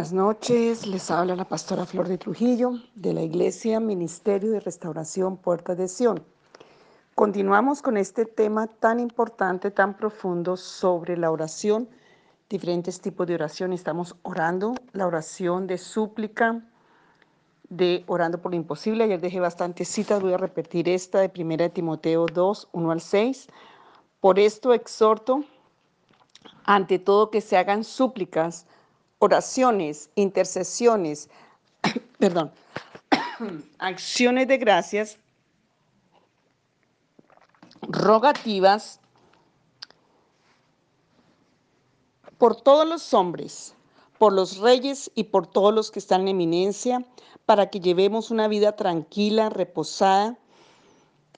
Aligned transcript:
Buenas 0.00 0.14
noches, 0.14 0.86
les 0.86 1.10
habla 1.10 1.36
la 1.36 1.44
pastora 1.44 1.84
Flor 1.84 2.08
de 2.08 2.16
Trujillo 2.16 2.72
de 2.94 3.12
la 3.12 3.20
Iglesia 3.20 3.80
Ministerio 3.80 4.50
de 4.50 4.60
Restauración 4.60 5.36
Puerta 5.36 5.74
de 5.74 5.88
Sion. 5.88 6.24
Continuamos 7.14 7.82
con 7.82 7.98
este 7.98 8.24
tema 8.24 8.66
tan 8.66 8.98
importante, 8.98 9.70
tan 9.70 9.98
profundo 9.98 10.56
sobre 10.56 11.18
la 11.18 11.30
oración, 11.30 11.86
diferentes 12.48 13.02
tipos 13.02 13.26
de 13.26 13.34
oración. 13.34 13.74
Estamos 13.74 14.16
orando 14.22 14.74
la 14.92 15.06
oración 15.06 15.66
de 15.66 15.76
súplica, 15.76 16.64
de 17.68 18.02
orando 18.06 18.40
por 18.40 18.52
lo 18.52 18.56
imposible. 18.56 19.04
Ayer 19.04 19.20
dejé 19.20 19.38
bastantes 19.38 19.88
citas, 19.88 20.22
voy 20.22 20.32
a 20.32 20.38
repetir 20.38 20.88
esta 20.88 21.20
de 21.20 21.30
1 21.38 21.72
Timoteo 21.72 22.24
2, 22.24 22.68
1 22.72 22.90
al 22.90 23.02
6. 23.02 23.48
Por 24.18 24.38
esto 24.38 24.72
exhorto, 24.72 25.44
ante 26.64 26.98
todo 26.98 27.30
que 27.30 27.42
se 27.42 27.58
hagan 27.58 27.84
súplicas, 27.84 28.66
oraciones, 29.20 30.10
intercesiones, 30.16 31.28
perdón, 32.18 32.50
acciones 33.78 34.48
de 34.48 34.58
gracias, 34.58 35.18
rogativas 37.82 38.98
por 42.38 42.56
todos 42.56 42.88
los 42.88 43.14
hombres, 43.14 43.74
por 44.18 44.32
los 44.32 44.56
reyes 44.56 45.10
y 45.14 45.24
por 45.24 45.46
todos 45.46 45.72
los 45.72 45.90
que 45.90 45.98
están 45.98 46.22
en 46.22 46.28
eminencia, 46.28 47.04
para 47.44 47.68
que 47.68 47.80
llevemos 47.80 48.30
una 48.30 48.48
vida 48.48 48.76
tranquila, 48.76 49.50
reposada, 49.50 50.38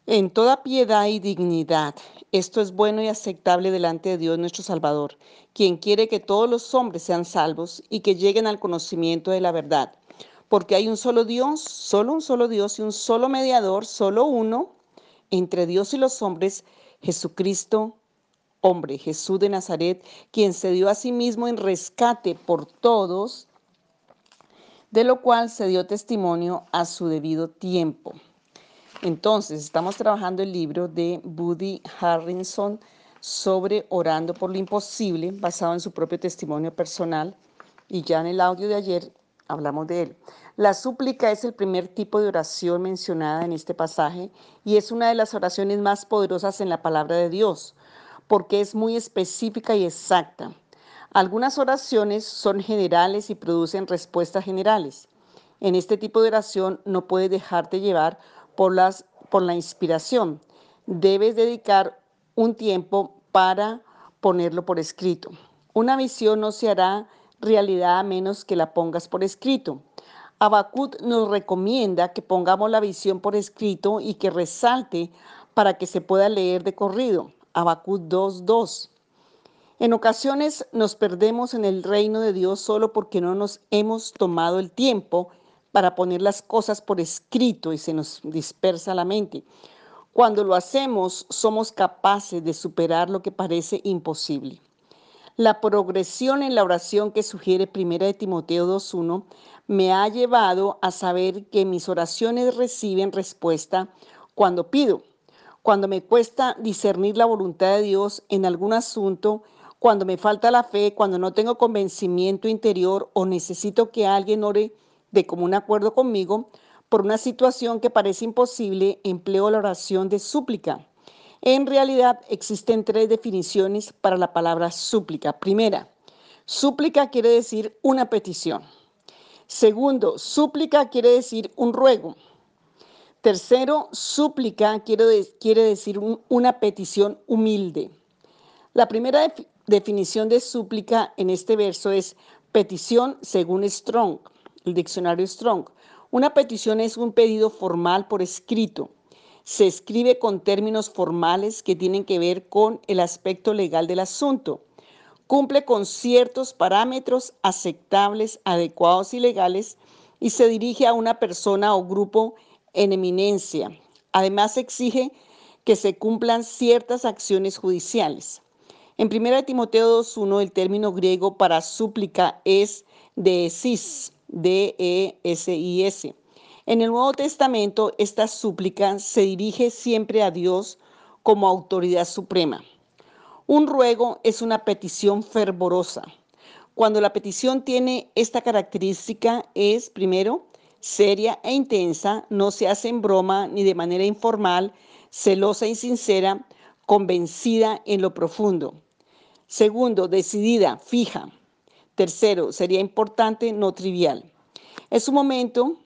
en 0.07 0.31
toda 0.31 0.65
piedad 0.65 1.07
y 1.07 1.21
dignidad. 1.21 1.95
Esto 2.33 2.61
es 2.61 2.73
bueno 2.73 3.03
y 3.03 3.09
aceptable 3.09 3.71
delante 3.71 4.09
de 4.09 4.19
Dios 4.19 4.39
nuestro 4.39 4.65
Salvador, 4.65 5.17
quien 5.53 5.77
quiere 5.77 6.09
que 6.09 6.19
todos 6.19 6.51
los 6.51 6.75
hombres 6.75 7.05
sean 7.05 7.25
salvos 7.25 7.85
y 7.89 8.01
que 8.01 8.17
lleguen 8.17 8.49
al 8.49 8.59
conocimiento 8.59 9.31
de 9.31 9.41
la 9.41 9.53
verdad. 9.53 9.93
Porque 10.49 10.75
hay 10.75 10.89
un 10.89 10.97
solo 10.97 11.25
Dios, 11.25 11.61
solo 11.61 12.15
un 12.15 12.21
solo 12.21 12.49
Dios 12.49 12.79
y 12.79 12.83
un 12.83 12.93
solo 12.93 13.29
mediador, 13.29 13.87
solo 13.87 14.25
uno, 14.25 14.73
entre 15.31 15.67
Dios 15.67 15.95
y 15.95 15.99
los 15.99 16.21
hombres, 16.21 16.65
Jesucristo, 17.01 17.97
hombre, 18.61 18.99
Jesús 18.99 19.39
de 19.39 19.49
Nazaret, 19.49 20.05
quien 20.31 20.53
se 20.53 20.73
dio 20.73 20.89
a 20.89 20.95
sí 20.95 21.13
mismo 21.13 21.47
en 21.47 21.57
rescate 21.57 22.35
por 22.35 22.67
todos, 22.67 23.47
de 24.91 25.05
lo 25.05 25.23
cual 25.23 25.49
se 25.49 25.69
dio 25.69 25.87
testimonio 25.87 26.65
a 26.73 26.85
su 26.87 27.07
debido 27.07 27.49
tiempo. 27.49 28.13
Entonces, 29.05 29.65
estamos 29.65 29.97
trabajando 29.97 30.45
el 30.45 30.53
libro 30.53 30.87
de 30.87 31.21
Buddy 31.25 31.83
Harrison 32.01 32.79
sobre 33.19 33.85
Orando 33.89 34.33
por 34.33 34.49
lo 34.51 34.59
Imposible, 34.59 35.33
basado 35.33 35.73
en 35.73 35.81
su 35.81 35.91
propio 35.91 36.21
testimonio 36.21 36.73
personal, 36.73 37.37
y 37.89 38.03
ya 38.03 38.21
en 38.21 38.29
el 38.29 38.41
audio 38.41 38.69
de 38.69 38.77
ayer 38.77 39.13
hablamos 39.49 39.89
de 39.89 40.03
él. 40.03 40.17
La 40.57 40.73
súplica 40.73 41.33
es 41.33 41.43
el 41.43 41.53
primer 41.53 41.89
tipo 41.89 42.21
de 42.21 42.29
oración 42.29 42.83
mencionada 42.83 43.45
en 43.45 43.53
este 43.53 43.75
pasaje 43.75 44.31
y 44.65 44.77
es 44.77 44.93
una 44.93 45.09
de 45.09 45.17
las 45.17 45.35
oraciones 45.35 45.81
más 45.81 46.07
poderosas 46.07 46.61
en 46.61 46.69
la 46.69 46.81
palabra 46.81 47.17
de 47.17 47.29
Dios, 47.29 47.75
porque 48.29 48.61
es 48.61 48.73
muy 48.73 48.95
específica 48.95 49.75
y 49.75 49.85
exacta. 49.85 50.53
Algunas 51.13 51.59
oraciones 51.59 52.25
son 52.25 52.61
generales 52.61 53.31
y 53.31 53.35
producen 53.35 53.89
respuestas 53.89 54.45
generales. 54.45 55.09
En 55.59 55.75
este 55.75 55.97
tipo 55.97 56.23
de 56.23 56.29
oración 56.29 56.81
no 56.85 57.09
puedes 57.09 57.31
dejarte 57.31 57.81
llevar 57.81 58.19
por, 59.31 59.43
la 59.43 59.55
inspiración. 59.55 60.41
Debes 60.87 61.35
dedicar 61.35 61.99
un 62.37 62.55
tiempo 62.55 63.15
para 63.33 63.81
ponerlo 64.21 64.65
por 64.65 64.79
escrito. 64.79 65.31
Una 65.75 65.97
visión 65.97 66.39
no 66.39 66.53
se 66.53 66.71
hará 66.71 67.09
realidad 67.41 67.99
a 67.99 68.05
menos 68.05 68.45
que 68.45 68.55
la 68.55 68.73
pongas 68.73 69.09
por 69.09 69.25
escrito. 69.25 69.83
Abacut 70.39 71.01
nos 71.01 71.29
recomienda 71.29 72.13
que 72.13 72.23
pongamos 72.23 72.71
la 72.71 72.79
visión 72.79 73.19
por 73.19 73.35
escrito 73.35 73.99
y 74.01 74.15
que 74.15 74.31
resalte 74.31 75.11
para 75.55 75.75
que 75.75 75.89
se 75.89 76.01
pueda 76.01 76.29
leer 76.29 76.63
de 76.63 76.77
corrido. 76.77 77.33
Abacut 77.55 78.03
2.2. 78.03 78.91
En 79.81 79.93
ocasiones 79.93 80.69
nos 80.71 80.95
perdemos 80.95 81.55
en 81.55 81.65
el 81.65 81.83
reino 81.83 82.21
de 82.21 82.33
Dios 82.33 82.61
solo 82.61 82.93
porque 82.93 83.21
no 83.21 83.35
nos 83.35 83.61
hemos 83.73 84.13
tomado 84.13 84.61
el 84.61 84.71
tiempo 84.71 85.31
para 85.73 85.95
poner 85.95 86.23
las 86.23 86.43
cosas 86.43 86.81
por 86.81 87.01
escrito 87.01 87.73
y 87.73 87.79
se 87.79 87.95
nos 87.95 88.21
dispersa 88.23 88.95
la 88.95 89.05
mente. 89.05 89.43
Cuando 90.13 90.45
lo 90.45 90.55
hacemos, 90.55 91.27
somos 91.31 91.73
capaces 91.73 92.45
de 92.45 92.53
superar 92.53 93.09
lo 93.09 93.23
que 93.23 93.33
parece 93.33 93.81
imposible. 93.83 94.61
La 95.37 95.63
progresión 95.63 96.43
en 96.43 96.55
la 96.55 96.63
oración 96.63 97.11
que 97.11 97.23
sugiere 97.23 97.71
1 97.75 97.99
de 97.99 98.13
Timoteo 98.13 98.67
2.1 98.67 99.25
me 99.67 99.91
ha 99.91 100.07
llevado 100.09 100.79
a 100.83 100.91
saber 100.91 101.47
que 101.47 101.65
mis 101.65 101.89
oraciones 101.89 102.55
reciben 102.55 103.13
respuesta 103.13 103.89
cuando 104.35 104.71
pido, 104.71 105.03
cuando 105.63 105.89
me 105.89 106.03
cuesta 106.03 106.55
discernir 106.61 107.17
la 107.17 107.25
voluntad 107.25 107.77
de 107.77 107.83
Dios 107.83 108.23
en 108.29 108.45
algún 108.45 108.75
asunto, 108.75 109.43
cuando 109.79 110.05
me 110.05 110.19
falta 110.19 110.51
la 110.51 110.65
fe, 110.65 110.93
cuando 110.95 111.19
no 111.19 111.33
tengo 111.33 111.57
convencimiento 111.57 112.47
interior 112.47 113.09
o 113.15 113.25
necesito 113.25 113.91
que 113.91 114.07
alguien 114.07 114.45
ore 114.45 114.75
de 115.13 115.27
común 115.27 115.55
acuerdo 115.55 115.95
conmigo, 115.95 116.51
por 116.89 117.03
una 117.03 117.19
situación 117.19 117.81
que 117.81 117.91
parece 117.91 118.25
imposible, 118.25 119.01
empleo 119.05 119.51
la 119.51 119.59
oración 119.59 120.09
de 120.09 120.19
súplica. 120.19 120.87
En 121.41 121.67
realidad 121.67 122.21
existen 122.29 122.85
tres 122.85 123.09
definiciones 123.09 123.93
para 123.93 124.17
la 124.17 124.33
palabra 124.33 124.71
súplica. 124.71 125.39
Primera, 125.39 125.89
súplica 126.45 127.11
quiere 127.11 127.31
decir 127.31 127.79
una 127.83 128.11
petición. 128.11 128.63
Segundo, 129.47 130.19
súplica 130.19 130.89
quiere 130.89 131.11
decir 131.11 131.51
un 131.57 131.73
ruego. 131.73 132.17
Tercero, 133.23 133.89
súplica 133.93 134.81
quiere, 134.81 135.05
decir 135.63 136.01
una 136.29 136.59
petición 136.59 137.19
humilde. 137.27 137.91
La 138.75 138.89
primera 138.89 139.33
definición 139.67 140.29
de 140.29 140.41
súplica 140.41 141.13
en 141.17 141.31
este 141.31 141.57
verso 141.57 141.91
es 141.91 142.17
petición 142.51 143.19
según 143.23 143.69
Strong 143.69 144.19
el 144.65 144.75
diccionario 144.75 145.27
Strong. 145.27 145.69
Una 146.11 146.35
petición 146.35 146.81
es 146.81 146.97
un 146.97 147.13
pedido 147.13 147.51
formal 147.51 148.07
por 148.07 148.23
escrito. 148.23 148.91
Se 149.45 149.67
escribe 149.67 150.19
con 150.19 150.41
términos 150.41 150.91
formales 150.91 151.63
que 151.63 151.75
tienen 151.75 152.05
que 152.05 152.19
ver 152.19 152.49
con 152.49 152.81
el 152.87 153.01
aspecto 153.01 153.55
legal 153.55 153.87
del 153.87 154.01
asunto. 154.01 154.61
Cumple 155.27 155.65
con 155.65 155.87
ciertos 155.87 156.53
parámetros 156.53 157.33
aceptables, 157.43 158.41
adecuados 158.45 159.15
y 159.15 159.21
legales 159.21 159.79
y 160.21 160.31
se 160.31 160.47
dirige 160.49 160.87
a 160.87 160.93
una 160.93 161.19
persona 161.19 161.75
o 161.75 161.85
grupo 161.85 162.35
en 162.75 162.93
eminencia. 162.93 163.71
Además 164.13 164.57
exige 164.57 165.11
que 165.65 165.77
se 165.77 165.97
cumplan 165.97 166.45
ciertas 166.45 167.05
acciones 167.05 167.57
judiciales. 167.57 168.43
En 168.99 169.09
1 169.13 169.45
Timoteo 169.45 170.03
2.1 170.03 170.43
el 170.43 170.53
término 170.53 170.93
griego 170.93 171.37
para 171.37 171.61
súplica 171.63 172.41
es 172.45 172.85
deesis, 173.17 174.13
D-E-S-I-S. 174.33 176.15
En 176.67 176.81
el 176.81 176.91
Nuevo 176.91 177.13
Testamento, 177.13 177.93
esta 177.99 178.27
súplica 178.27 178.99
se 178.99 179.23
dirige 179.23 179.71
siempre 179.71 180.23
a 180.23 180.31
Dios 180.31 180.79
como 181.23 181.47
autoridad 181.47 182.07
suprema. 182.07 182.63
Un 183.47 183.67
ruego 183.67 184.21
es 184.25 184.43
una 184.43 184.65
petición 184.65 185.23
fervorosa. 185.23 186.03
Cuando 186.75 187.01
la 187.01 187.13
petición 187.13 187.63
tiene 187.63 188.11
esta 188.15 188.41
característica 188.41 189.45
es, 189.55 189.91
primero, 189.91 190.47
seria 190.81 191.39
e 191.43 191.53
intensa, 191.53 192.27
no 192.31 192.51
se 192.51 192.67
hace 192.69 192.89
en 192.89 193.03
broma 193.03 193.47
ni 193.47 193.63
de 193.63 193.75
manera 193.75 194.05
informal, 194.05 194.73
celosa 195.11 195.67
y 195.67 195.75
sincera, 195.75 196.47
convencida 196.87 197.83
en 197.85 198.01
lo 198.01 198.15
profundo. 198.15 198.83
Segundo, 199.47 200.09
decidida, 200.09 200.79
fija. 200.79 201.29
Tercero, 201.95 202.53
sería 202.53 202.81
importante, 202.81 203.53
no 203.53 203.73
trivial. 203.73 204.32
Es 204.93 205.09
un 205.09 205.15
momento 205.15 205.79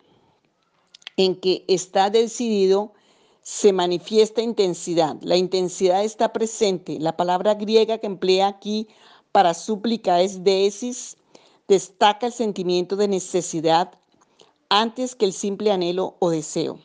en 1.17 1.37
que 1.37 1.65
está 1.69 2.11
decidido, 2.11 2.93
se 3.41 3.73
manifiesta 3.73 4.43
intensidad. 4.43 5.17
La 5.21 5.37
intensidad 5.37 6.03
está 6.03 6.33
presente. 6.33 6.99
La 6.99 7.17
palabra 7.17 7.55
griega 7.55 7.99
que 7.99 8.09
emplea 8.09 8.49
aquí 8.49 8.89
para 9.31 9.55
súplica 9.55 10.23
es 10.23 10.43
deesis, 10.43 11.19
destaca 11.69 12.27
el 12.27 12.33
sentimiento 12.33 12.97
de 12.97 13.07
necesidad 13.07 13.93
antes 14.71 15.15
que 15.15 15.27
el 15.27 15.33
simple 15.33 15.71
anhelo 15.71 16.17
o 16.19 16.31
deseo. 16.31 16.81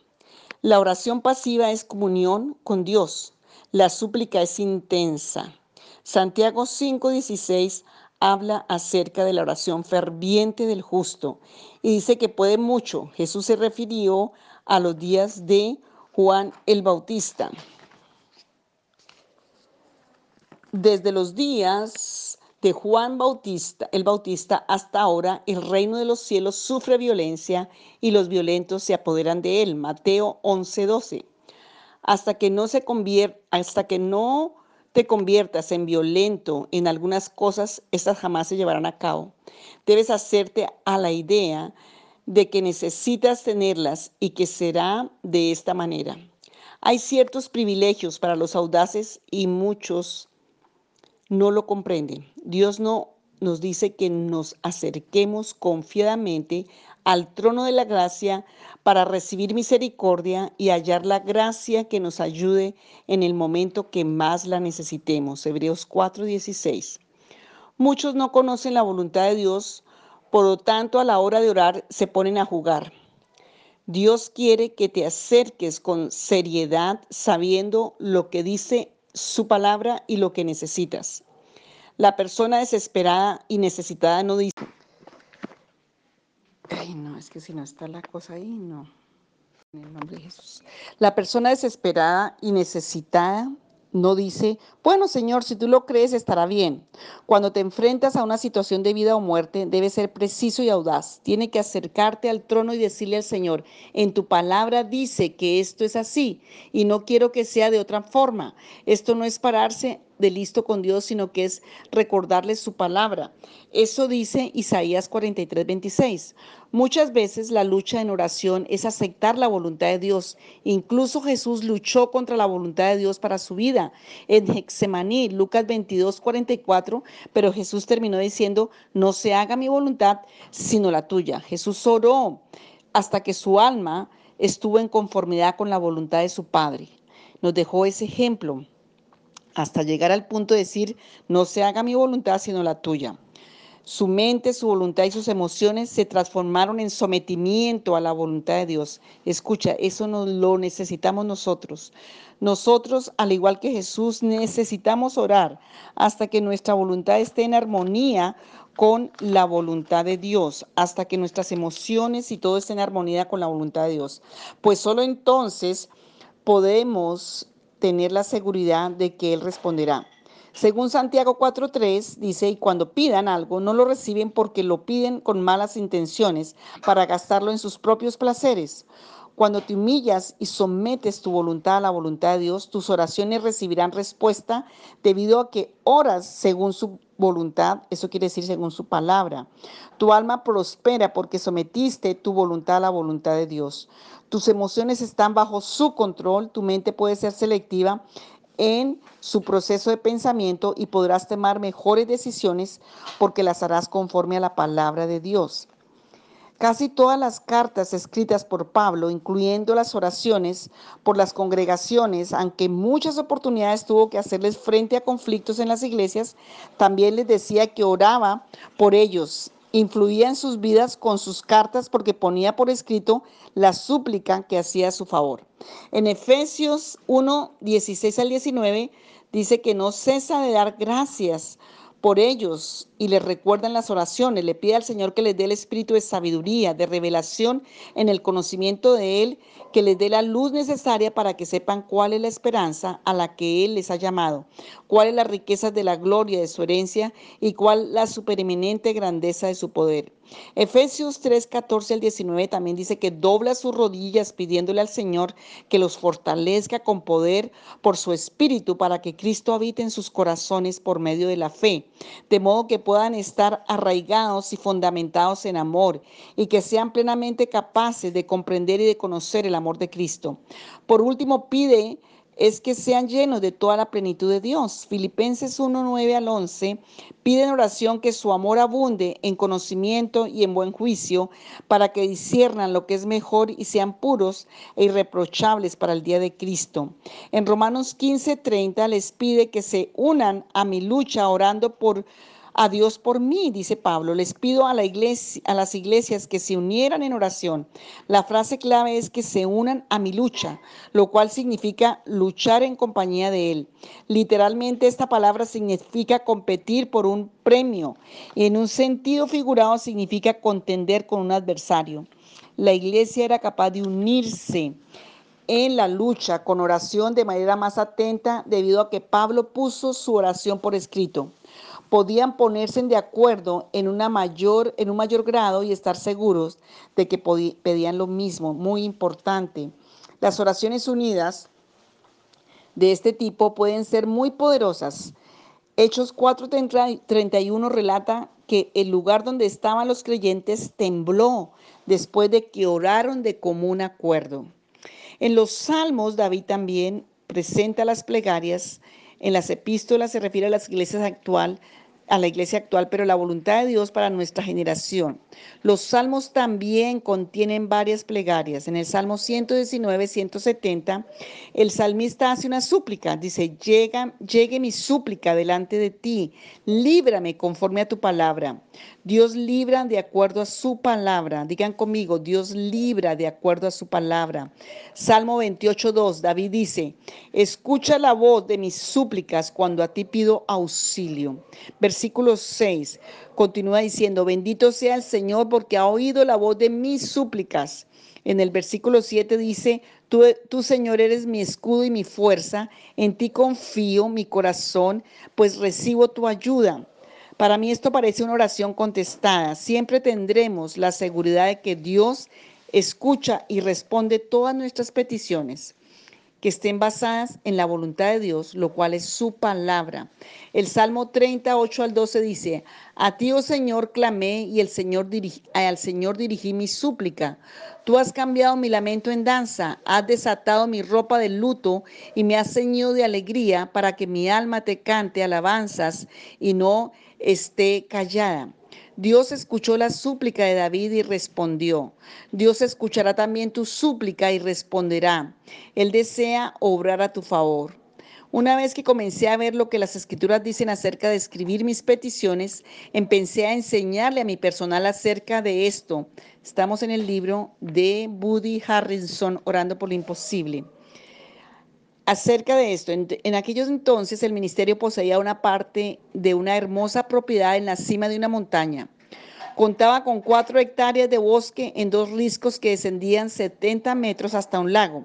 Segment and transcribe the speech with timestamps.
[0.62, 3.34] La oración pasiva es comunión con Dios.
[3.72, 5.56] La súplica es intensa.
[6.04, 7.84] Santiago 5:16
[8.20, 11.40] habla acerca de la oración ferviente del justo
[11.82, 13.10] y dice que puede mucho.
[13.16, 14.32] Jesús se refirió
[14.66, 15.78] a los días de
[16.14, 17.52] Juan el Bautista.
[20.72, 26.56] Desde los días de Juan Bautista, el Bautista, hasta ahora el reino de los cielos
[26.56, 27.70] sufre violencia
[28.00, 29.76] y los violentos se apoderan de él.
[29.76, 31.26] Mateo 11:12.
[32.04, 32.86] Hasta que no se
[33.52, 34.61] hasta que no
[34.94, 39.34] te conviertas en violento en algunas cosas, estas jamás se llevarán a cabo.
[39.86, 41.74] Debes hacerte a la idea
[42.26, 46.18] de que necesitas tenerlas y que será de esta manera.
[46.82, 50.30] Hay ciertos privilegios para los audaces y muchos
[51.30, 52.28] no lo comprenden.
[52.44, 53.10] Dios no
[53.40, 56.68] nos dice que nos acerquemos confiadamente
[57.04, 58.46] al trono de la gracia
[58.84, 62.76] para recibir misericordia y hallar la gracia que nos ayude
[63.08, 65.46] en el momento que más la necesitemos.
[65.46, 67.00] Hebreos 4:16.
[67.78, 69.84] Muchos no conocen la voluntad de Dios,
[70.30, 72.94] por lo tanto a la hora de orar se ponen a jugar.
[73.88, 80.32] Dios quiere que te acerques con seriedad sabiendo lo que dice su palabra y lo
[80.32, 81.24] que necesitas.
[81.98, 84.56] La persona desesperada y necesitada no dice,
[86.78, 88.90] ay no, es que si no está la cosa ahí, no.
[89.74, 90.64] En el nombre de Jesús.
[91.00, 93.50] La persona desesperada y necesitada
[93.94, 96.86] no dice, bueno Señor, si tú lo crees estará bien.
[97.26, 101.20] Cuando te enfrentas a una situación de vida o muerte, debes ser preciso y audaz.
[101.24, 103.64] Tiene que acercarte al trono y decirle al Señor,
[103.94, 106.42] en tu palabra dice que esto es así
[106.72, 108.56] y no quiero que sea de otra forma.
[108.86, 113.34] Esto no es pararse de listo con Dios, sino que es recordarle su palabra.
[113.74, 116.36] Eso dice Isaías 43, 26.
[116.72, 120.38] Muchas veces la lucha en oración es aceptar la voluntad de Dios.
[120.64, 123.92] Incluso Jesús luchó contra la voluntad de Dios para su vida.
[124.30, 127.04] En Hexemaní, Lucas 22, 44,
[127.34, 130.20] pero Jesús terminó diciendo, no se haga mi voluntad,
[130.52, 131.42] sino la tuya.
[131.42, 132.40] Jesús oró
[132.94, 136.88] hasta que su alma estuvo en conformidad con la voluntad de su Padre.
[137.42, 138.66] Nos dejó ese ejemplo
[139.56, 143.16] hasta llegar al punto de decir, no se haga mi voluntad, sino la tuya.
[143.84, 148.68] Su mente, su voluntad y sus emociones se transformaron en sometimiento a la voluntad de
[148.68, 149.02] Dios.
[149.26, 151.92] Escucha, eso no lo necesitamos nosotros.
[152.40, 155.60] Nosotros, al igual que Jesús, necesitamos orar
[155.96, 158.36] hasta que nuestra voluntad esté en armonía
[158.76, 163.40] con la voluntad de Dios, hasta que nuestras emociones y todo esté en armonía con
[163.40, 164.22] la voluntad de Dios.
[164.62, 165.90] Pues solo entonces
[166.44, 167.48] podemos
[167.82, 170.08] tener la seguridad de que Él responderá.
[170.54, 175.42] Según Santiago 4.3 dice, y cuando pidan algo, no lo reciben porque lo piden con
[175.42, 176.56] malas intenciones
[176.86, 178.86] para gastarlo en sus propios placeres.
[179.36, 183.92] Cuando te humillas y sometes tu voluntad a la voluntad de Dios, tus oraciones recibirán
[183.92, 184.66] respuesta
[185.04, 189.48] debido a que oras según su voluntad, eso quiere decir según su palabra.
[189.98, 193.88] Tu alma prospera porque sometiste tu voluntad a la voluntad de Dios.
[194.30, 198.04] Tus emociones están bajo su control, tu mente puede ser selectiva
[198.58, 202.82] en su proceso de pensamiento y podrás tomar mejores decisiones
[203.18, 205.68] porque las harás conforme a la palabra de Dios.
[206.62, 210.70] Casi todas las cartas escritas por Pablo, incluyendo las oraciones
[211.02, 216.36] por las congregaciones, aunque muchas oportunidades tuvo que hacerles frente a conflictos en las iglesias,
[216.78, 218.46] también les decía que oraba
[218.78, 219.50] por ellos.
[219.72, 223.24] Influía en sus vidas con sus cartas porque ponía por escrito
[223.56, 225.44] la súplica que hacía a su favor.
[225.92, 228.92] En Efesios 1, 16 al 19
[229.32, 231.58] dice que no cesa de dar gracias
[232.02, 234.44] por ellos y les recuerdan las oraciones.
[234.44, 237.64] Le pide al Señor que les dé el espíritu de sabiduría, de revelación
[237.96, 239.40] en el conocimiento de Él,
[239.72, 243.36] que les dé la luz necesaria para que sepan cuál es la esperanza a la
[243.36, 244.46] que Él les ha llamado,
[244.88, 249.48] cuál es la riqueza de la gloria de su herencia y cuál la supereminente grandeza
[249.48, 250.12] de su poder.
[250.56, 255.36] Efesios 3, 14 al 19 también dice que dobla sus rodillas pidiéndole al Señor
[255.70, 260.80] que los fortalezca con poder por su espíritu para que Cristo habite en sus corazones
[260.80, 261.86] por medio de la fe,
[262.30, 266.02] de modo que puedan estar arraigados y fundamentados en amor
[266.36, 270.38] y que sean plenamente capaces de comprender y de conocer el amor de Cristo.
[270.86, 272.00] Por último, pide
[272.42, 274.88] es que sean llenos de toda la plenitud de Dios.
[274.90, 276.80] Filipenses 1, 9 al 11
[277.22, 281.30] piden oración que su amor abunde en conocimiento y en buen juicio
[281.68, 286.18] para que disciernan lo que es mejor y sean puros e irreprochables para el día
[286.18, 286.90] de Cristo.
[287.32, 292.06] En Romanos 15, 30 les pide que se unan a mi lucha orando por
[292.54, 294.16] a Dios por mí, dice Pablo.
[294.16, 297.68] Les pido a, la iglesia, a las iglesias que se unieran en oración.
[298.08, 300.60] La frase clave es que se unan a mi lucha,
[300.94, 303.68] lo cual significa luchar en compañía de Él.
[304.08, 307.96] Literalmente esta palabra significa competir por un premio
[308.36, 312.06] en un sentido figurado significa contender con un adversario.
[312.58, 314.74] La iglesia era capaz de unirse
[315.48, 320.14] en la lucha con oración de manera más atenta debido a que Pablo puso su
[320.16, 321.32] oración por escrito.
[321.92, 326.58] Podían ponerse de acuerdo en, una mayor, en un mayor grado y estar seguros
[326.96, 328.54] de que pedían lo mismo.
[328.54, 329.72] Muy importante.
[330.22, 331.50] Las oraciones unidas
[332.76, 335.14] de este tipo pueden ser muy poderosas.
[335.76, 341.52] Hechos 4:31 relata que el lugar donde estaban los creyentes tembló
[341.88, 344.46] después de que oraron de común acuerdo.
[345.20, 348.80] En los salmos, David también presenta las plegarias.
[349.20, 351.60] En las epístolas se refiere a las iglesias actual,
[352.12, 355.22] a la iglesia actual, pero la voluntad de Dios para nuestra generación.
[355.64, 358.68] Los salmos también contienen varias plegarias.
[358.68, 361.06] En el Salmo 119, 170,
[361.54, 363.16] el salmista hace una súplica.
[363.16, 366.34] Dice, Llega, llegue mi súplica delante de ti,
[366.66, 368.62] líbrame conforme a tu palabra.
[369.04, 371.44] Dios libra de acuerdo a su palabra.
[371.46, 374.54] Digan conmigo, Dios libra de acuerdo a su palabra.
[374.94, 376.94] Salmo 28, 2, David dice,
[377.34, 381.44] escucha la voz de mis súplicas cuando a ti pido auxilio.
[381.80, 383.00] Versículo 6,
[383.34, 387.88] continúa diciendo, bendito sea el Señor porque ha oído la voz de mis súplicas.
[388.24, 393.16] En el versículo 7 dice, tú, tú, Señor eres mi escudo y mi fuerza, en
[393.16, 395.04] ti confío mi corazón,
[395.34, 396.88] pues recibo tu ayuda.
[397.42, 399.56] Para mí esto parece una oración contestada.
[399.56, 402.30] Siempre tendremos la seguridad de que Dios
[402.72, 405.74] escucha y responde todas nuestras peticiones
[406.40, 410.12] que estén basadas en la voluntad de Dios, lo cual es su palabra.
[410.54, 415.08] El Salmo 38 al 12 dice, a ti, oh Señor, clamé y el Señor
[415.54, 417.40] al Señor dirigí mi súplica.
[417.86, 421.84] Tú has cambiado mi lamento en danza, has desatado mi ropa de luto
[422.14, 426.08] y me has ceñido de alegría para que mi alma te cante alabanzas
[426.40, 428.54] y no esté callada.
[428.98, 431.94] Dios escuchó la súplica de David y respondió.
[432.32, 435.36] Dios escuchará también tu súplica y responderá.
[435.76, 437.76] Él desea obrar a tu favor.
[438.34, 441.84] Una vez que comencé a ver lo que las escrituras dicen acerca de escribir mis
[441.84, 442.64] peticiones,
[442.94, 446.08] empecé a enseñarle a mi personal acerca de esto.
[446.42, 450.64] Estamos en el libro de Buddy Harrison, Orando por lo Imposible.
[452.06, 457.56] Acerca de esto, en, aquellos entonces el ministerio poseía una parte de una hermosa propiedad
[457.56, 458.90] en la cima de una montaña.
[459.56, 464.74] Contaba con cuatro hectáreas de bosque en dos riscos que descendían 70 metros hasta un
[464.74, 465.04] lago.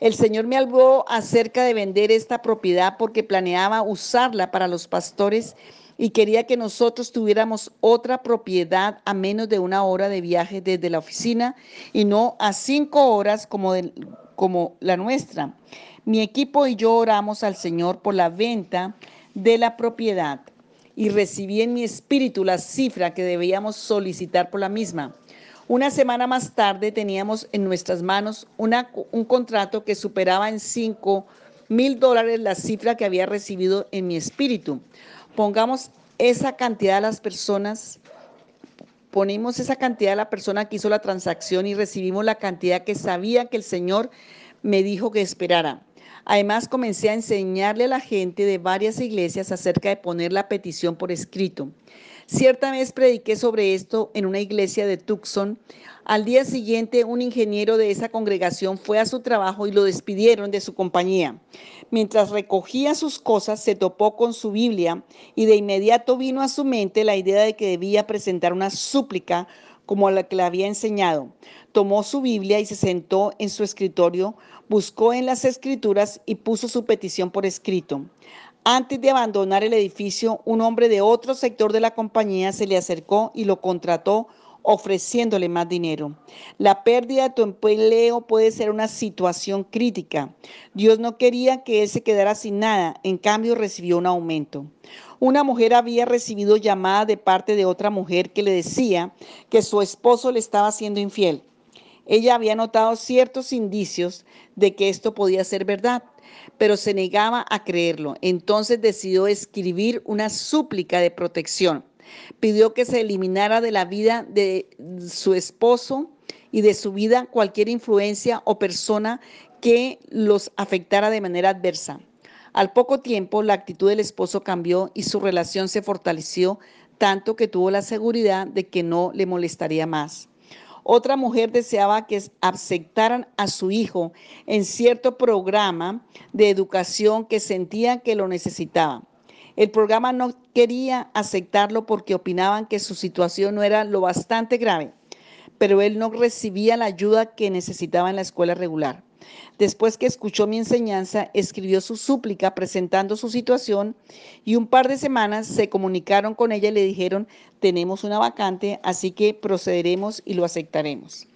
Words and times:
El 0.00 0.14
Señor 0.14 0.46
me 0.46 0.56
habló 0.56 1.04
acerca 1.08 1.62
de 1.62 1.72
vender 1.72 2.10
esta 2.10 2.42
propiedad 2.42 2.96
porque 2.98 3.22
planeaba 3.22 3.82
usarla 3.82 4.50
para 4.50 4.66
los 4.66 4.88
pastores 4.88 5.54
y 5.96 6.10
quería 6.10 6.44
que 6.48 6.56
nosotros 6.56 7.12
tuviéramos 7.12 7.70
otra 7.80 8.24
propiedad 8.24 8.98
a 9.04 9.14
menos 9.14 9.48
de 9.48 9.60
una 9.60 9.84
hora 9.84 10.08
de 10.08 10.20
viaje 10.20 10.60
desde 10.60 10.90
la 10.90 10.98
oficina 10.98 11.54
y 11.92 12.04
no 12.04 12.34
a 12.40 12.52
cinco 12.52 13.14
horas 13.14 13.46
como, 13.46 13.72
como 14.34 14.76
la 14.80 14.96
nuestra. 14.96 15.54
Mi 16.06 16.20
equipo 16.20 16.66
y 16.66 16.76
yo 16.76 16.94
oramos 16.94 17.42
al 17.42 17.56
Señor 17.56 18.00
por 18.00 18.14
la 18.14 18.28
venta 18.28 18.94
de 19.32 19.56
la 19.56 19.78
propiedad 19.78 20.40
y 20.94 21.08
recibí 21.08 21.62
en 21.62 21.72
mi 21.72 21.82
espíritu 21.82 22.44
la 22.44 22.58
cifra 22.58 23.14
que 23.14 23.24
debíamos 23.24 23.76
solicitar 23.76 24.50
por 24.50 24.60
la 24.60 24.68
misma. 24.68 25.14
Una 25.66 25.90
semana 25.90 26.26
más 26.26 26.54
tarde 26.54 26.92
teníamos 26.92 27.48
en 27.52 27.64
nuestras 27.64 28.02
manos 28.02 28.46
un 28.58 29.24
contrato 29.24 29.82
que 29.82 29.94
superaba 29.94 30.50
en 30.50 30.60
5 30.60 31.26
mil 31.70 31.98
dólares 31.98 32.38
la 32.38 32.54
cifra 32.54 32.98
que 32.98 33.06
había 33.06 33.24
recibido 33.24 33.88
en 33.90 34.06
mi 34.06 34.16
espíritu. 34.16 34.80
Pongamos 35.34 35.90
esa 36.18 36.54
cantidad 36.54 36.98
a 36.98 37.00
las 37.00 37.20
personas, 37.22 37.98
ponemos 39.10 39.58
esa 39.58 39.76
cantidad 39.76 40.12
a 40.12 40.16
la 40.16 40.28
persona 40.28 40.66
que 40.66 40.76
hizo 40.76 40.90
la 40.90 40.98
transacción 40.98 41.66
y 41.66 41.74
recibimos 41.74 42.26
la 42.26 42.34
cantidad 42.34 42.84
que 42.84 42.94
sabía 42.94 43.46
que 43.46 43.56
el 43.56 43.62
Señor 43.62 44.10
me 44.62 44.82
dijo 44.82 45.10
que 45.10 45.22
esperara. 45.22 45.80
Además, 46.24 46.68
comencé 46.68 47.10
a 47.10 47.14
enseñarle 47.14 47.84
a 47.84 47.88
la 47.88 48.00
gente 48.00 48.44
de 48.44 48.58
varias 48.58 49.00
iglesias 49.00 49.52
acerca 49.52 49.90
de 49.90 49.96
poner 49.96 50.32
la 50.32 50.48
petición 50.48 50.96
por 50.96 51.12
escrito. 51.12 51.70
Cierta 52.26 52.70
vez 52.70 52.92
prediqué 52.92 53.36
sobre 53.36 53.74
esto 53.74 54.10
en 54.14 54.24
una 54.24 54.40
iglesia 54.40 54.86
de 54.86 54.96
Tucson. 54.96 55.58
Al 56.06 56.24
día 56.24 56.46
siguiente, 56.46 57.04
un 57.04 57.20
ingeniero 57.20 57.76
de 57.76 57.90
esa 57.90 58.08
congregación 58.08 58.78
fue 58.78 58.98
a 58.98 59.04
su 59.04 59.20
trabajo 59.20 59.66
y 59.66 59.72
lo 59.72 59.84
despidieron 59.84 60.50
de 60.50 60.62
su 60.62 60.74
compañía. 60.74 61.38
Mientras 61.90 62.30
recogía 62.30 62.94
sus 62.94 63.18
cosas, 63.18 63.62
se 63.62 63.74
topó 63.74 64.16
con 64.16 64.32
su 64.32 64.52
Biblia 64.52 65.04
y 65.34 65.44
de 65.44 65.56
inmediato 65.56 66.16
vino 66.16 66.40
a 66.40 66.48
su 66.48 66.64
mente 66.64 67.04
la 67.04 67.16
idea 67.16 67.42
de 67.42 67.56
que 67.56 67.68
debía 67.68 68.06
presentar 68.06 68.54
una 68.54 68.70
súplica 68.70 69.46
como 69.84 70.10
la 70.10 70.22
que 70.22 70.36
le 70.36 70.44
había 70.44 70.66
enseñado. 70.66 71.28
Tomó 71.74 72.04
su 72.04 72.20
Biblia 72.20 72.60
y 72.60 72.66
se 72.66 72.76
sentó 72.76 73.32
en 73.40 73.50
su 73.50 73.64
escritorio, 73.64 74.36
buscó 74.68 75.12
en 75.12 75.26
las 75.26 75.44
escrituras 75.44 76.20
y 76.24 76.36
puso 76.36 76.68
su 76.68 76.84
petición 76.84 77.32
por 77.32 77.46
escrito. 77.46 78.02
Antes 78.62 79.00
de 79.00 79.10
abandonar 79.10 79.64
el 79.64 79.72
edificio, 79.72 80.40
un 80.44 80.60
hombre 80.60 80.88
de 80.88 81.00
otro 81.00 81.34
sector 81.34 81.72
de 81.72 81.80
la 81.80 81.92
compañía 81.92 82.52
se 82.52 82.68
le 82.68 82.76
acercó 82.76 83.32
y 83.34 83.44
lo 83.44 83.60
contrató 83.60 84.28
ofreciéndole 84.62 85.48
más 85.48 85.68
dinero. 85.68 86.16
La 86.58 86.84
pérdida 86.84 87.24
de 87.24 87.34
tu 87.34 87.42
empleo 87.42 88.20
puede 88.20 88.52
ser 88.52 88.70
una 88.70 88.86
situación 88.86 89.64
crítica. 89.64 90.32
Dios 90.74 91.00
no 91.00 91.18
quería 91.18 91.64
que 91.64 91.82
él 91.82 91.88
se 91.88 92.04
quedara 92.04 92.36
sin 92.36 92.60
nada, 92.60 92.94
en 93.02 93.18
cambio 93.18 93.56
recibió 93.56 93.98
un 93.98 94.06
aumento. 94.06 94.64
Una 95.18 95.42
mujer 95.42 95.74
había 95.74 96.04
recibido 96.04 96.56
llamada 96.56 97.04
de 97.04 97.16
parte 97.16 97.56
de 97.56 97.64
otra 97.64 97.90
mujer 97.90 98.32
que 98.32 98.44
le 98.44 98.52
decía 98.52 99.12
que 99.50 99.60
su 99.60 99.82
esposo 99.82 100.30
le 100.30 100.38
estaba 100.38 100.70
siendo 100.70 101.00
infiel. 101.00 101.42
Ella 102.06 102.34
había 102.34 102.54
notado 102.54 102.96
ciertos 102.96 103.52
indicios 103.52 104.24
de 104.56 104.74
que 104.74 104.88
esto 104.88 105.14
podía 105.14 105.44
ser 105.44 105.64
verdad, 105.64 106.02
pero 106.58 106.76
se 106.76 106.94
negaba 106.94 107.44
a 107.50 107.64
creerlo. 107.64 108.14
Entonces 108.20 108.80
decidió 108.80 109.26
escribir 109.26 110.02
una 110.04 110.30
súplica 110.30 111.00
de 111.00 111.10
protección. 111.10 111.84
Pidió 112.40 112.74
que 112.74 112.84
se 112.84 113.00
eliminara 113.00 113.60
de 113.60 113.70
la 113.70 113.84
vida 113.84 114.26
de 114.28 114.68
su 115.08 115.34
esposo 115.34 116.10
y 116.50 116.60
de 116.60 116.74
su 116.74 116.92
vida 116.92 117.26
cualquier 117.26 117.68
influencia 117.68 118.42
o 118.44 118.58
persona 118.58 119.20
que 119.60 119.98
los 120.10 120.52
afectara 120.56 121.10
de 121.10 121.20
manera 121.20 121.50
adversa. 121.50 122.00
Al 122.52 122.72
poco 122.72 123.00
tiempo, 123.00 123.42
la 123.42 123.54
actitud 123.54 123.88
del 123.88 123.98
esposo 123.98 124.44
cambió 124.44 124.90
y 124.94 125.02
su 125.04 125.18
relación 125.18 125.68
se 125.68 125.82
fortaleció 125.82 126.60
tanto 126.98 127.34
que 127.34 127.48
tuvo 127.48 127.70
la 127.70 127.82
seguridad 127.82 128.46
de 128.46 128.68
que 128.68 128.82
no 128.82 129.10
le 129.14 129.26
molestaría 129.26 129.86
más. 129.86 130.28
Otra 130.86 131.16
mujer 131.16 131.50
deseaba 131.50 132.06
que 132.06 132.22
aceptaran 132.42 133.26
a 133.38 133.48
su 133.48 133.70
hijo 133.70 134.12
en 134.46 134.66
cierto 134.66 135.16
programa 135.16 136.04
de 136.34 136.50
educación 136.50 137.24
que 137.24 137.40
sentía 137.40 138.00
que 138.00 138.14
lo 138.14 138.28
necesitaba. 138.28 139.02
El 139.56 139.70
programa 139.70 140.12
no 140.12 140.34
quería 140.52 141.10
aceptarlo 141.14 141.86
porque 141.86 142.14
opinaban 142.14 142.66
que 142.66 142.78
su 142.80 142.94
situación 142.94 143.54
no 143.54 143.62
era 143.62 143.84
lo 143.84 144.02
bastante 144.02 144.58
grave, 144.58 144.92
pero 145.56 145.80
él 145.80 145.98
no 145.98 146.10
recibía 146.10 146.76
la 146.76 146.84
ayuda 146.84 147.34
que 147.34 147.50
necesitaba 147.50 148.10
en 148.10 148.16
la 148.16 148.22
escuela 148.22 148.54
regular. 148.54 149.02
Después 149.58 149.96
que 149.96 150.06
escuchó 150.06 150.46
mi 150.46 150.58
enseñanza, 150.58 151.30
escribió 151.32 151.80
su 151.80 151.96
súplica 151.96 152.54
presentando 152.54 153.16
su 153.16 153.30
situación 153.30 153.94
y 154.44 154.56
un 154.56 154.66
par 154.66 154.88
de 154.88 154.98
semanas 154.98 155.46
se 155.46 155.68
comunicaron 155.68 156.34
con 156.34 156.50
ella 156.52 156.70
y 156.70 156.72
le 156.72 156.82
dijeron, 156.82 157.28
tenemos 157.60 158.04
una 158.04 158.18
vacante, 158.18 158.80
así 158.82 159.12
que 159.12 159.32
procederemos 159.32 160.22
y 160.24 160.34
lo 160.34 160.44
aceptaremos. 160.44 161.26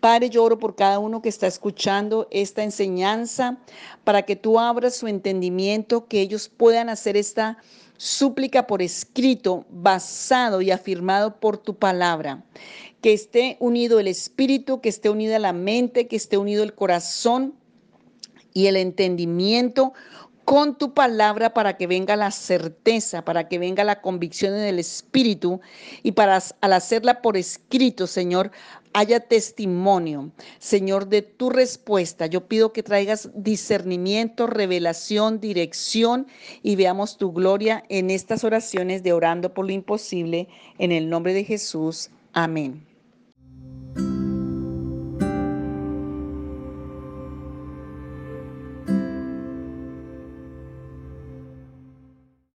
Padre, 0.00 0.30
yo 0.30 0.44
oro 0.44 0.58
por 0.58 0.76
cada 0.76 0.98
uno 0.98 1.22
que 1.22 1.28
está 1.28 1.46
escuchando 1.46 2.28
esta 2.30 2.62
enseñanza 2.62 3.58
para 4.04 4.22
que 4.22 4.36
tú 4.36 4.60
abras 4.60 4.94
su 4.94 5.08
entendimiento, 5.08 6.06
que 6.06 6.20
ellos 6.20 6.48
puedan 6.48 6.88
hacer 6.88 7.16
esta 7.16 7.58
súplica 7.96 8.66
por 8.66 8.82
escrito, 8.82 9.64
basado 9.70 10.60
y 10.60 10.70
afirmado 10.70 11.36
por 11.36 11.56
tu 11.56 11.74
palabra. 11.74 12.42
Que 13.06 13.12
esté 13.12 13.56
unido 13.60 14.00
el 14.00 14.08
espíritu, 14.08 14.80
que 14.80 14.88
esté 14.88 15.10
unida 15.10 15.38
la 15.38 15.52
mente, 15.52 16.08
que 16.08 16.16
esté 16.16 16.38
unido 16.38 16.64
el 16.64 16.74
corazón 16.74 17.54
y 18.52 18.66
el 18.66 18.74
entendimiento 18.74 19.92
con 20.44 20.76
tu 20.76 20.92
palabra 20.92 21.54
para 21.54 21.76
que 21.76 21.86
venga 21.86 22.16
la 22.16 22.32
certeza, 22.32 23.24
para 23.24 23.46
que 23.46 23.60
venga 23.60 23.84
la 23.84 24.00
convicción 24.00 24.54
en 24.54 24.62
el 24.62 24.80
Espíritu 24.80 25.60
y 26.02 26.10
para 26.10 26.42
al 26.60 26.72
hacerla 26.72 27.22
por 27.22 27.36
escrito, 27.36 28.08
Señor, 28.08 28.50
haya 28.92 29.20
testimonio, 29.20 30.32
Señor, 30.58 31.06
de 31.06 31.22
tu 31.22 31.50
respuesta. 31.50 32.26
Yo 32.26 32.48
pido 32.48 32.72
que 32.72 32.82
traigas 32.82 33.30
discernimiento, 33.36 34.48
revelación, 34.48 35.40
dirección 35.40 36.26
y 36.64 36.74
veamos 36.74 37.18
tu 37.18 37.30
gloria 37.30 37.84
en 37.88 38.10
estas 38.10 38.42
oraciones 38.42 39.04
de 39.04 39.12
orando 39.12 39.54
por 39.54 39.64
lo 39.64 39.70
imposible. 39.70 40.48
En 40.78 40.90
el 40.90 41.08
nombre 41.08 41.34
de 41.34 41.44
Jesús. 41.44 42.10
Amén. 42.32 42.85